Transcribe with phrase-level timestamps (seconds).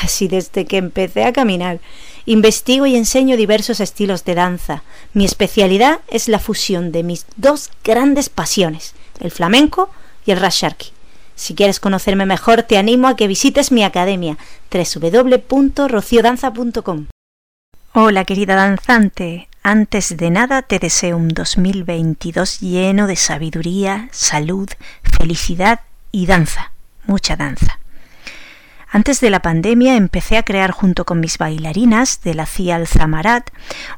[0.00, 1.80] casi desde que empecé a caminar.
[2.26, 4.82] Investigo y enseño diversos estilos de danza.
[5.12, 9.88] Mi especialidad es la fusión de mis dos grandes pasiones, el flamenco
[10.26, 10.88] y el rasharki.
[11.34, 14.36] Si quieres conocerme mejor, te animo a que visites mi academia
[14.70, 17.06] www.rociodanza.com.
[17.94, 24.68] Hola querida danzante, antes de nada te deseo un 2022 lleno de sabiduría, salud,
[25.02, 25.80] felicidad
[26.12, 26.72] y danza,
[27.06, 27.78] mucha danza.
[28.90, 33.50] Antes de la pandemia empecé a crear junto con mis bailarinas de la CIA Zamarat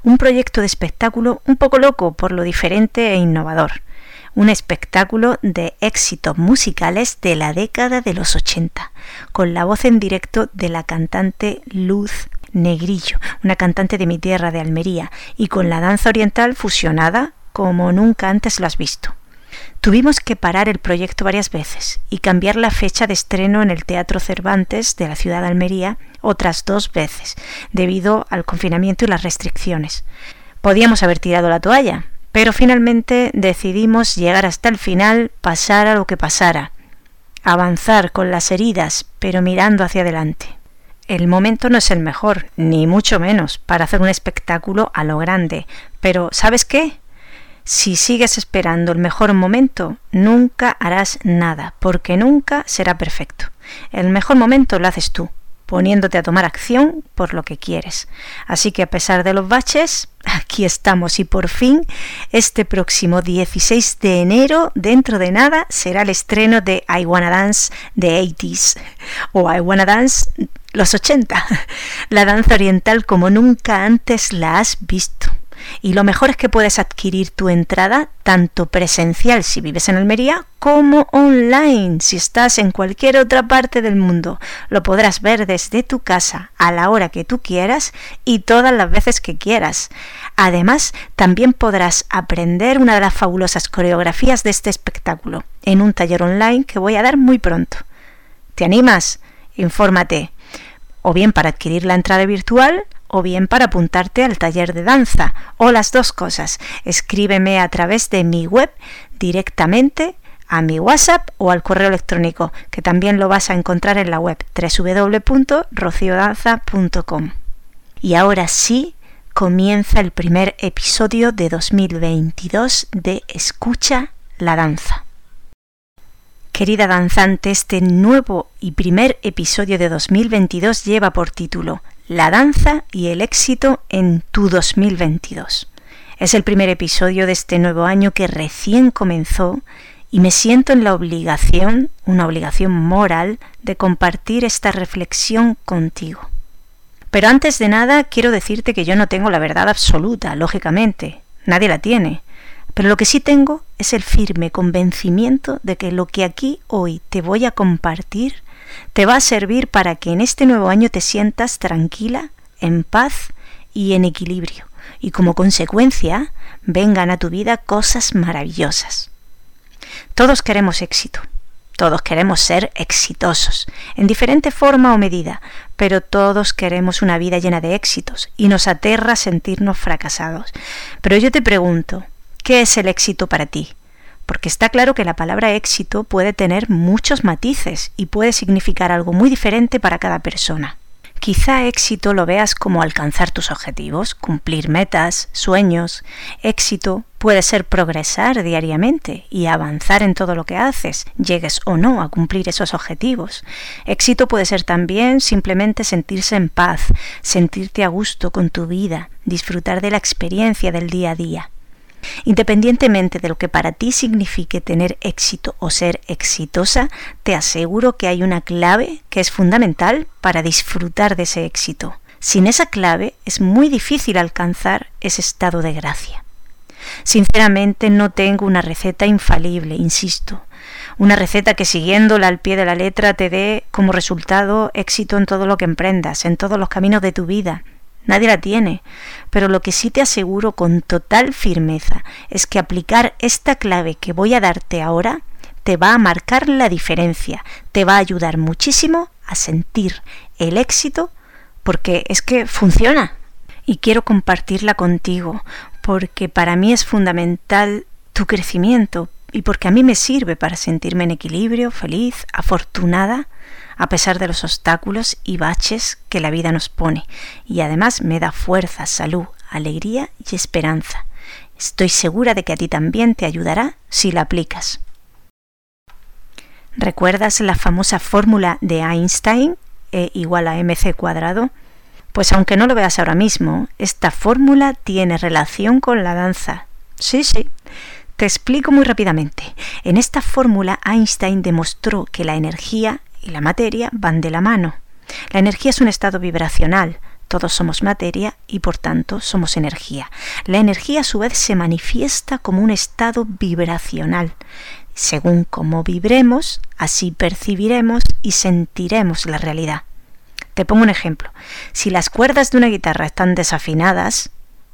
[0.02, 3.82] un proyecto de espectáculo un poco loco por lo diferente e innovador.
[4.34, 8.90] Un espectáculo de éxitos musicales de la década de los 80,
[9.30, 14.50] con la voz en directo de la cantante Luz Negrillo, una cantante de mi tierra
[14.50, 19.14] de Almería, y con la danza oriental fusionada como nunca antes lo has visto.
[19.80, 23.84] Tuvimos que parar el proyecto varias veces y cambiar la fecha de estreno en el
[23.84, 27.36] Teatro Cervantes de la ciudad de Almería otras dos veces,
[27.72, 30.04] debido al confinamiento y las restricciones.
[30.60, 36.16] Podíamos haber tirado la toalla, pero finalmente decidimos llegar hasta el final, pasara lo que
[36.16, 36.72] pasara,
[37.42, 40.46] avanzar con las heridas, pero mirando hacia adelante.
[41.08, 45.18] El momento no es el mejor, ni mucho menos, para hacer un espectáculo a lo
[45.18, 45.66] grande,
[46.00, 46.99] pero ¿sabes qué?
[47.72, 53.44] Si sigues esperando el mejor momento, nunca harás nada, porque nunca será perfecto.
[53.92, 55.30] El mejor momento lo haces tú,
[55.66, 58.08] poniéndote a tomar acción por lo que quieres.
[58.48, 61.86] Así que a pesar de los baches, aquí estamos y por fin
[62.32, 67.72] este próximo 16 de enero, dentro de nada, será el estreno de I Wanna Dance
[67.94, 68.80] de 80s
[69.32, 70.28] o I Wanna Dance
[70.72, 71.46] los 80,
[72.08, 75.30] la danza oriental como nunca antes la has visto.
[75.82, 80.44] Y lo mejor es que puedes adquirir tu entrada tanto presencial si vives en Almería
[80.58, 84.38] como online si estás en cualquier otra parte del mundo.
[84.68, 87.92] Lo podrás ver desde tu casa a la hora que tú quieras
[88.24, 89.88] y todas las veces que quieras.
[90.36, 96.22] Además, también podrás aprender una de las fabulosas coreografías de este espectáculo en un taller
[96.22, 97.78] online que voy a dar muy pronto.
[98.54, 99.20] ¿Te animas?
[99.56, 100.30] Infórmate.
[101.02, 105.34] O bien para adquirir la entrada virtual o bien para apuntarte al taller de danza,
[105.56, 106.58] o las dos cosas.
[106.84, 108.70] Escríbeme a través de mi web
[109.18, 110.16] directamente
[110.50, 114.18] a mi WhatsApp o al correo electrónico, que también lo vas a encontrar en la
[114.18, 117.30] web www.rociodanza.com.
[118.00, 118.96] Y ahora sí,
[119.32, 125.04] comienza el primer episodio de 2022 de Escucha la danza.
[126.50, 131.80] Querida danzante, este nuevo y primer episodio de 2022 lleva por título
[132.10, 135.68] la danza y el éxito en tu 2022.
[136.18, 139.60] Es el primer episodio de este nuevo año que recién comenzó
[140.10, 146.28] y me siento en la obligación, una obligación moral, de compartir esta reflexión contigo.
[147.12, 151.68] Pero antes de nada quiero decirte que yo no tengo la verdad absoluta, lógicamente, nadie
[151.68, 152.22] la tiene,
[152.74, 157.02] pero lo que sí tengo es el firme convencimiento de que lo que aquí hoy
[157.08, 158.42] te voy a compartir
[158.92, 162.30] te va a servir para que en este nuevo año te sientas tranquila,
[162.60, 163.32] en paz
[163.72, 164.66] y en equilibrio,
[165.00, 166.32] y como consecuencia
[166.62, 169.10] vengan a tu vida cosas maravillosas.
[170.14, 171.20] Todos queremos éxito,
[171.76, 173.66] todos queremos ser exitosos,
[173.96, 175.40] en diferente forma o medida,
[175.76, 180.52] pero todos queremos una vida llena de éxitos y nos aterra sentirnos fracasados.
[181.00, 182.04] Pero yo te pregunto,
[182.44, 183.72] ¿qué es el éxito para ti?
[184.30, 189.12] Porque está claro que la palabra éxito puede tener muchos matices y puede significar algo
[189.12, 190.76] muy diferente para cada persona.
[191.18, 196.04] Quizá éxito lo veas como alcanzar tus objetivos, cumplir metas, sueños.
[196.44, 202.00] Éxito puede ser progresar diariamente y avanzar en todo lo que haces, llegues o no
[202.00, 203.42] a cumplir esos objetivos.
[203.84, 206.82] Éxito puede ser también simplemente sentirse en paz,
[207.20, 211.50] sentirte a gusto con tu vida, disfrutar de la experiencia del día a día.
[212.24, 216.88] Independientemente de lo que para ti signifique tener éxito o ser exitosa,
[217.22, 221.96] te aseguro que hay una clave que es fundamental para disfrutar de ese éxito.
[222.18, 226.24] Sin esa clave es muy difícil alcanzar ese estado de gracia.
[227.02, 230.42] Sinceramente no tengo una receta infalible, insisto.
[230.98, 235.26] Una receta que siguiéndola al pie de la letra te dé como resultado éxito en
[235.26, 237.64] todo lo que emprendas, en todos los caminos de tu vida.
[238.06, 238.82] Nadie la tiene,
[239.30, 244.12] pero lo que sí te aseguro con total firmeza es que aplicar esta clave que
[244.12, 245.20] voy a darte ahora
[245.62, 250.02] te va a marcar la diferencia, te va a ayudar muchísimo a sentir
[250.38, 251.10] el éxito
[251.62, 253.14] porque es que funciona.
[253.66, 255.44] Y quiero compartirla contigo
[255.82, 261.04] porque para mí es fundamental tu crecimiento y porque a mí me sirve para sentirme
[261.04, 263.28] en equilibrio, feliz, afortunada,
[263.80, 267.06] a pesar de los obstáculos y baches que la vida nos pone.
[267.46, 271.06] Y además me da fuerza, salud, alegría y esperanza.
[271.58, 274.80] Estoy segura de que a ti también te ayudará si la aplicas.
[276.76, 279.56] ¿Recuerdas la famosa fórmula de Einstein,
[279.92, 281.48] E igual a mc cuadrado?
[282.12, 286.66] Pues aunque no lo veas ahora mismo, esta fórmula tiene relación con la danza.
[286.98, 287.48] Sí, sí.
[288.16, 289.54] Te explico muy rápidamente.
[289.84, 294.74] En esta fórmula Einstein demostró que la energía y la materia van de la mano.
[295.30, 296.98] La energía es un estado vibracional.
[297.28, 300.10] Todos somos materia y por tanto somos energía.
[300.46, 304.34] La energía a su vez se manifiesta como un estado vibracional.
[304.94, 309.82] Según cómo vibremos, así percibiremos y sentiremos la realidad.
[310.54, 311.30] Te pongo un ejemplo.
[311.72, 314.30] Si las cuerdas de una guitarra están desafinadas,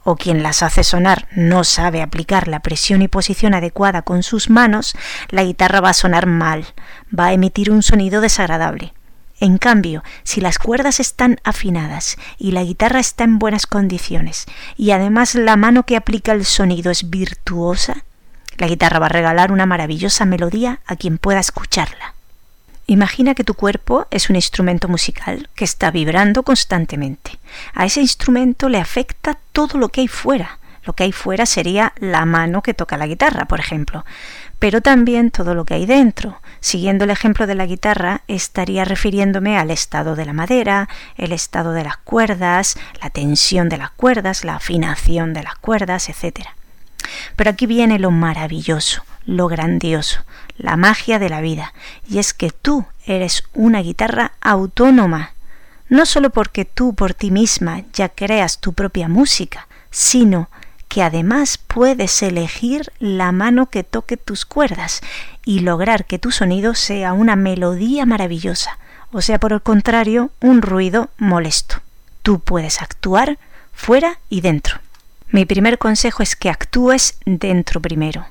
[0.06, 4.48] o quien las hace sonar no sabe aplicar la presión y posición adecuada con sus
[4.48, 4.94] manos,
[5.30, 6.64] la guitarra va a sonar mal,
[7.06, 8.94] va a emitir un sonido desagradable.
[9.40, 14.92] En cambio, si las cuerdas están afinadas y la guitarra está en buenas condiciones y
[14.92, 18.04] además la mano que aplica el sonido es virtuosa,
[18.58, 22.15] la guitarra va a regalar una maravillosa melodía a quien pueda escucharla.
[22.88, 27.38] Imagina que tu cuerpo es un instrumento musical que está vibrando constantemente.
[27.74, 30.60] A ese instrumento le afecta todo lo que hay fuera.
[30.84, 34.04] Lo que hay fuera sería la mano que toca la guitarra, por ejemplo,
[34.60, 36.40] pero también todo lo que hay dentro.
[36.60, 41.72] Siguiendo el ejemplo de la guitarra, estaría refiriéndome al estado de la madera, el estado
[41.72, 46.46] de las cuerdas, la tensión de las cuerdas, la afinación de las cuerdas, etc.
[47.34, 50.20] Pero aquí viene lo maravilloso, lo grandioso,
[50.56, 51.74] la magia de la vida,
[52.08, 55.32] y es que tú eres una guitarra autónoma,
[55.88, 60.48] no solo porque tú por ti misma ya creas tu propia música, sino
[60.88, 65.00] que además puedes elegir la mano que toque tus cuerdas
[65.44, 68.78] y lograr que tu sonido sea una melodía maravillosa,
[69.12, 71.76] o sea, por el contrario, un ruido molesto.
[72.22, 73.38] Tú puedes actuar
[73.72, 74.80] fuera y dentro.
[75.30, 78.26] Mi primer consejo es que actúes dentro primero.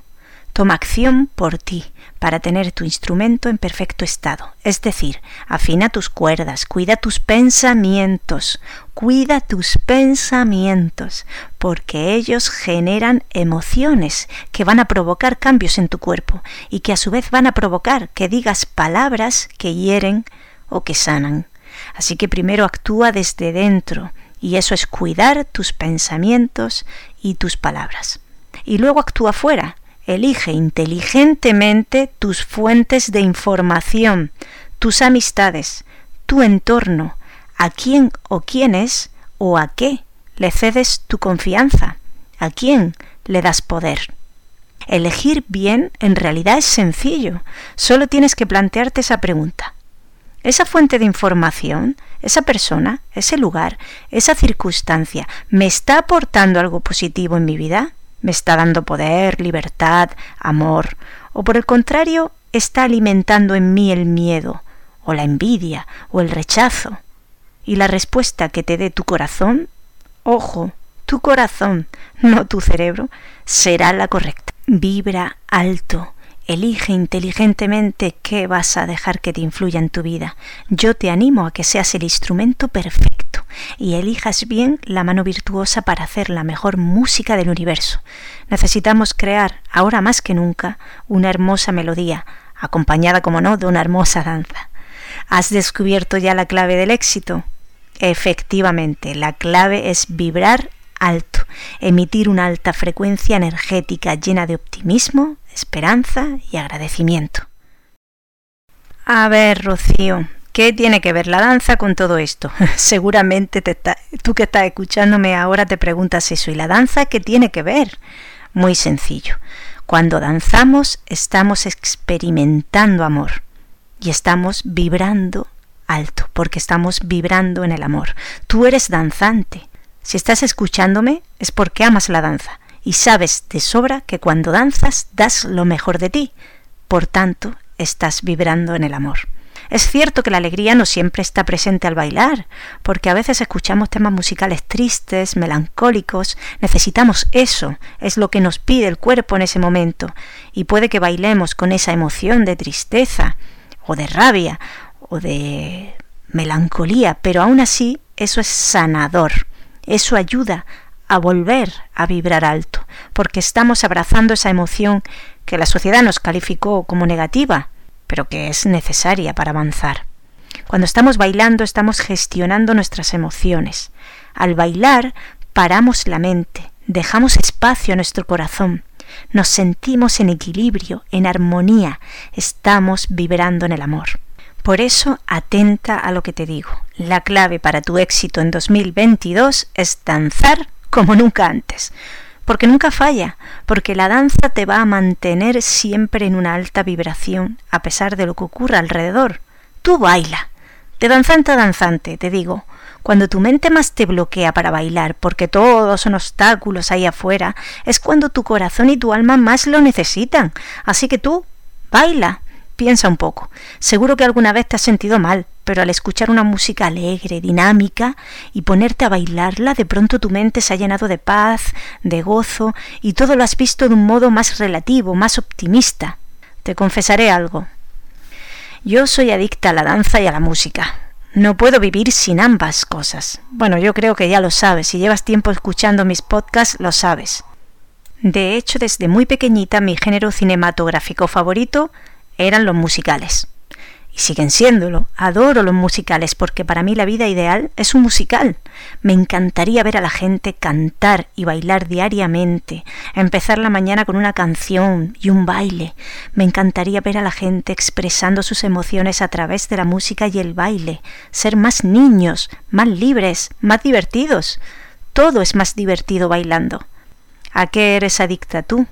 [0.56, 1.84] Toma acción por ti
[2.18, 4.54] para tener tu instrumento en perfecto estado.
[4.64, 8.58] Es decir, afina tus cuerdas, cuida tus pensamientos,
[8.94, 11.26] cuida tus pensamientos,
[11.58, 16.96] porque ellos generan emociones que van a provocar cambios en tu cuerpo y que a
[16.96, 20.24] su vez van a provocar que digas palabras que hieren
[20.70, 21.44] o que sanan.
[21.94, 24.10] Así que primero actúa desde dentro,
[24.40, 26.86] y eso es cuidar tus pensamientos
[27.20, 28.20] y tus palabras.
[28.64, 29.76] Y luego actúa fuera,
[30.06, 34.30] Elige inteligentemente tus fuentes de información,
[34.78, 35.84] tus amistades,
[36.26, 37.16] tu entorno,
[37.56, 40.04] a quién o quiénes o a qué
[40.36, 41.96] le cedes tu confianza,
[42.38, 42.94] a quién
[43.24, 44.14] le das poder.
[44.86, 47.42] Elegir bien en realidad es sencillo,
[47.74, 49.74] solo tienes que plantearte esa pregunta.
[50.44, 53.78] ¿Esa fuente de información, esa persona, ese lugar,
[54.12, 57.95] esa circunstancia, me está aportando algo positivo en mi vida?
[58.20, 60.96] Me está dando poder, libertad, amor,
[61.32, 64.62] o por el contrario, está alimentando en mí el miedo,
[65.04, 66.98] o la envidia, o el rechazo.
[67.64, 69.68] Y la respuesta que te dé tu corazón,
[70.22, 70.72] ojo,
[71.04, 71.86] tu corazón,
[72.20, 73.08] no tu cerebro,
[73.44, 74.52] será la correcta.
[74.66, 76.14] Vibra alto,
[76.46, 80.36] elige inteligentemente qué vas a dejar que te influya en tu vida.
[80.68, 83.44] Yo te animo a que seas el instrumento perfecto
[83.78, 88.00] y elijas bien la mano virtuosa para hacer la mejor música del universo.
[88.48, 92.24] Necesitamos crear, ahora más que nunca, una hermosa melodía,
[92.58, 94.70] acompañada, como no, de una hermosa danza.
[95.28, 97.44] ¿Has descubierto ya la clave del éxito?
[97.98, 101.40] Efectivamente, la clave es vibrar alto,
[101.80, 107.48] emitir una alta frecuencia energética llena de optimismo, esperanza y agradecimiento.
[109.04, 110.26] A ver, Rocío,
[110.56, 112.50] ¿Qué tiene que ver la danza con todo esto?
[112.76, 113.60] Seguramente
[114.22, 116.50] tú que estás escuchándome ahora te preguntas eso.
[116.50, 117.98] ¿Y la danza qué tiene que ver?
[118.54, 119.36] Muy sencillo.
[119.84, 123.42] Cuando danzamos estamos experimentando amor
[124.00, 125.46] y estamos vibrando
[125.86, 128.14] alto porque estamos vibrando en el amor.
[128.46, 129.68] Tú eres danzante.
[130.06, 135.08] Si estás escuchándome es porque amas la danza y sabes de sobra que cuando danzas
[135.14, 136.32] das lo mejor de ti.
[136.86, 139.18] Por tanto, estás vibrando en el amor.
[139.68, 142.46] Es cierto que la alegría no siempre está presente al bailar,
[142.84, 148.86] porque a veces escuchamos temas musicales tristes, melancólicos, necesitamos eso, es lo que nos pide
[148.86, 150.14] el cuerpo en ese momento,
[150.52, 153.36] y puede que bailemos con esa emoción de tristeza,
[153.84, 154.60] o de rabia,
[155.00, 155.96] o de
[156.28, 159.48] melancolía, pero aún así eso es sanador,
[159.86, 160.66] eso ayuda
[161.08, 165.02] a volver a vibrar alto, porque estamos abrazando esa emoción
[165.44, 167.68] que la sociedad nos calificó como negativa,
[168.06, 170.06] pero que es necesaria para avanzar.
[170.66, 173.92] Cuando estamos bailando estamos gestionando nuestras emociones.
[174.34, 175.14] Al bailar
[175.52, 178.82] paramos la mente, dejamos espacio a nuestro corazón,
[179.30, 182.00] nos sentimos en equilibrio, en armonía,
[182.32, 184.20] estamos vibrando en el amor.
[184.66, 186.70] Por eso, atenta a lo que te digo.
[186.96, 191.92] La clave para tu éxito en 2022 es danzar como nunca antes
[192.44, 197.58] porque nunca falla, porque la danza te va a mantener siempre en una alta vibración,
[197.70, 199.40] a pesar de lo que ocurra alrededor.
[199.82, 200.48] Tú baila.
[200.98, 202.64] De danzante a danzante, te digo,
[203.02, 207.54] cuando tu mente más te bloquea para bailar, porque todos son obstáculos ahí afuera,
[207.84, 210.52] es cuando tu corazón y tu alma más lo necesitan.
[210.84, 211.44] Así que tú,
[211.92, 212.40] baila,
[212.76, 213.50] Piensa un poco.
[213.78, 218.16] Seguro que alguna vez te has sentido mal, pero al escuchar una música alegre, dinámica,
[218.52, 222.74] y ponerte a bailarla, de pronto tu mente se ha llenado de paz, de gozo,
[223.00, 226.18] y todo lo has visto de un modo más relativo, más optimista.
[226.62, 227.66] Te confesaré algo.
[228.84, 230.94] Yo soy adicta a la danza y a la música.
[231.34, 233.40] No puedo vivir sin ambas cosas.
[233.50, 234.88] Bueno, yo creo que ya lo sabes.
[234.88, 237.42] Si llevas tiempo escuchando mis podcasts, lo sabes.
[238.22, 241.90] De hecho, desde muy pequeñita mi género cinematográfico favorito
[242.38, 243.48] eran los musicales.
[244.16, 245.08] Y siguen siéndolo.
[245.14, 248.56] Adoro los musicales porque para mí la vida ideal es un musical.
[249.02, 252.82] Me encantaría ver a la gente cantar y bailar diariamente,
[253.14, 255.94] empezar la mañana con una canción y un baile.
[256.32, 260.38] Me encantaría ver a la gente expresando sus emociones a través de la música y
[260.38, 264.60] el baile, ser más niños, más libres, más divertidos.
[265.12, 266.86] Todo es más divertido bailando.
[267.52, 268.86] ¿A qué eres adicta tú?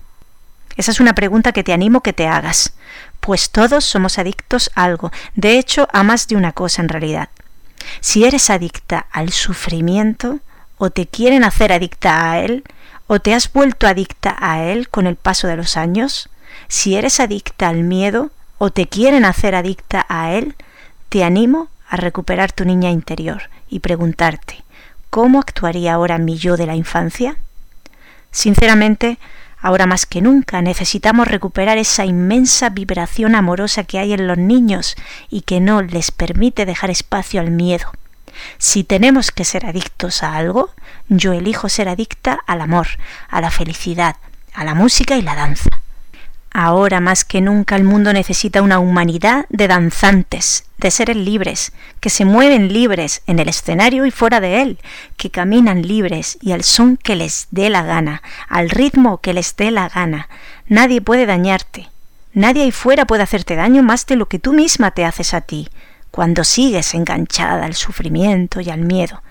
[0.77, 2.75] Esa es una pregunta que te animo que te hagas
[3.25, 7.31] pues todos somos adictos a algo, de hecho a más de una cosa en realidad.
[8.01, 10.41] Si eres adicta al sufrimiento,
[10.77, 12.65] o te quieren hacer adicta a él,
[13.07, 16.29] o te has vuelto adicta a él con el paso de los años,
[16.69, 20.55] si eres adicta al miedo, o te quieren hacer adicta a él,
[21.09, 24.63] te animo a recuperar tu niña interior y preguntarte,
[25.09, 27.39] ¿cómo actuaría ahora mi yo de la infancia?
[28.33, 29.19] Sinceramente,
[29.65, 34.95] Ahora más que nunca necesitamos recuperar esa inmensa vibración amorosa que hay en los niños
[35.31, 37.91] y que no les permite dejar espacio al miedo.
[38.59, 40.69] Si tenemos que ser adictos a algo,
[41.09, 42.89] yo elijo ser adicta al amor,
[43.31, 44.17] a la felicidad,
[44.53, 45.71] a la música y la danza.
[46.57, 52.11] Ahora más que nunca el mundo necesita una humanidad de danzantes, de seres libres, que
[52.11, 54.79] se mueven libres en el escenario y fuera de él,
[55.17, 59.57] que caminan libres y al son que les dé la gana, al ritmo que les
[59.57, 60.29] dé la gana.
[60.69, 61.89] Nadie puede dañarte.
[62.35, 65.41] Nadie ahí fuera puede hacerte daño más de lo que tú misma te haces a
[65.41, 65.69] ti,
[66.13, 69.25] cuando sigues enganchada al sufrimiento y al miedo.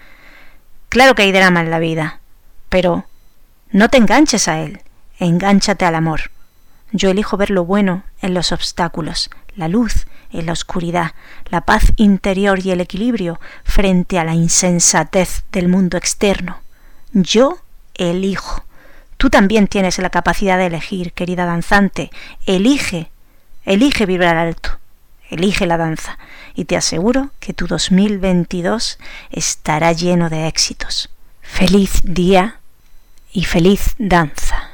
[0.89, 2.19] Claro que hay drama en la vida,
[2.67, 3.05] pero
[3.71, 4.81] no te enganches a él,
[5.19, 6.32] engánchate al amor.
[6.93, 11.13] Yo elijo ver lo bueno en los obstáculos, la luz en la oscuridad,
[11.49, 16.61] la paz interior y el equilibrio frente a la insensatez del mundo externo.
[17.11, 17.57] Yo
[17.95, 18.63] elijo.
[19.17, 22.11] Tú también tienes la capacidad de elegir, querida danzante.
[22.45, 23.09] Elige,
[23.65, 24.77] elige vibrar alto,
[25.31, 26.19] elige la danza
[26.53, 28.99] y te aseguro que tu 2022
[29.31, 31.09] estará lleno de éxitos.
[31.41, 32.59] Feliz día
[33.31, 34.72] y feliz danza.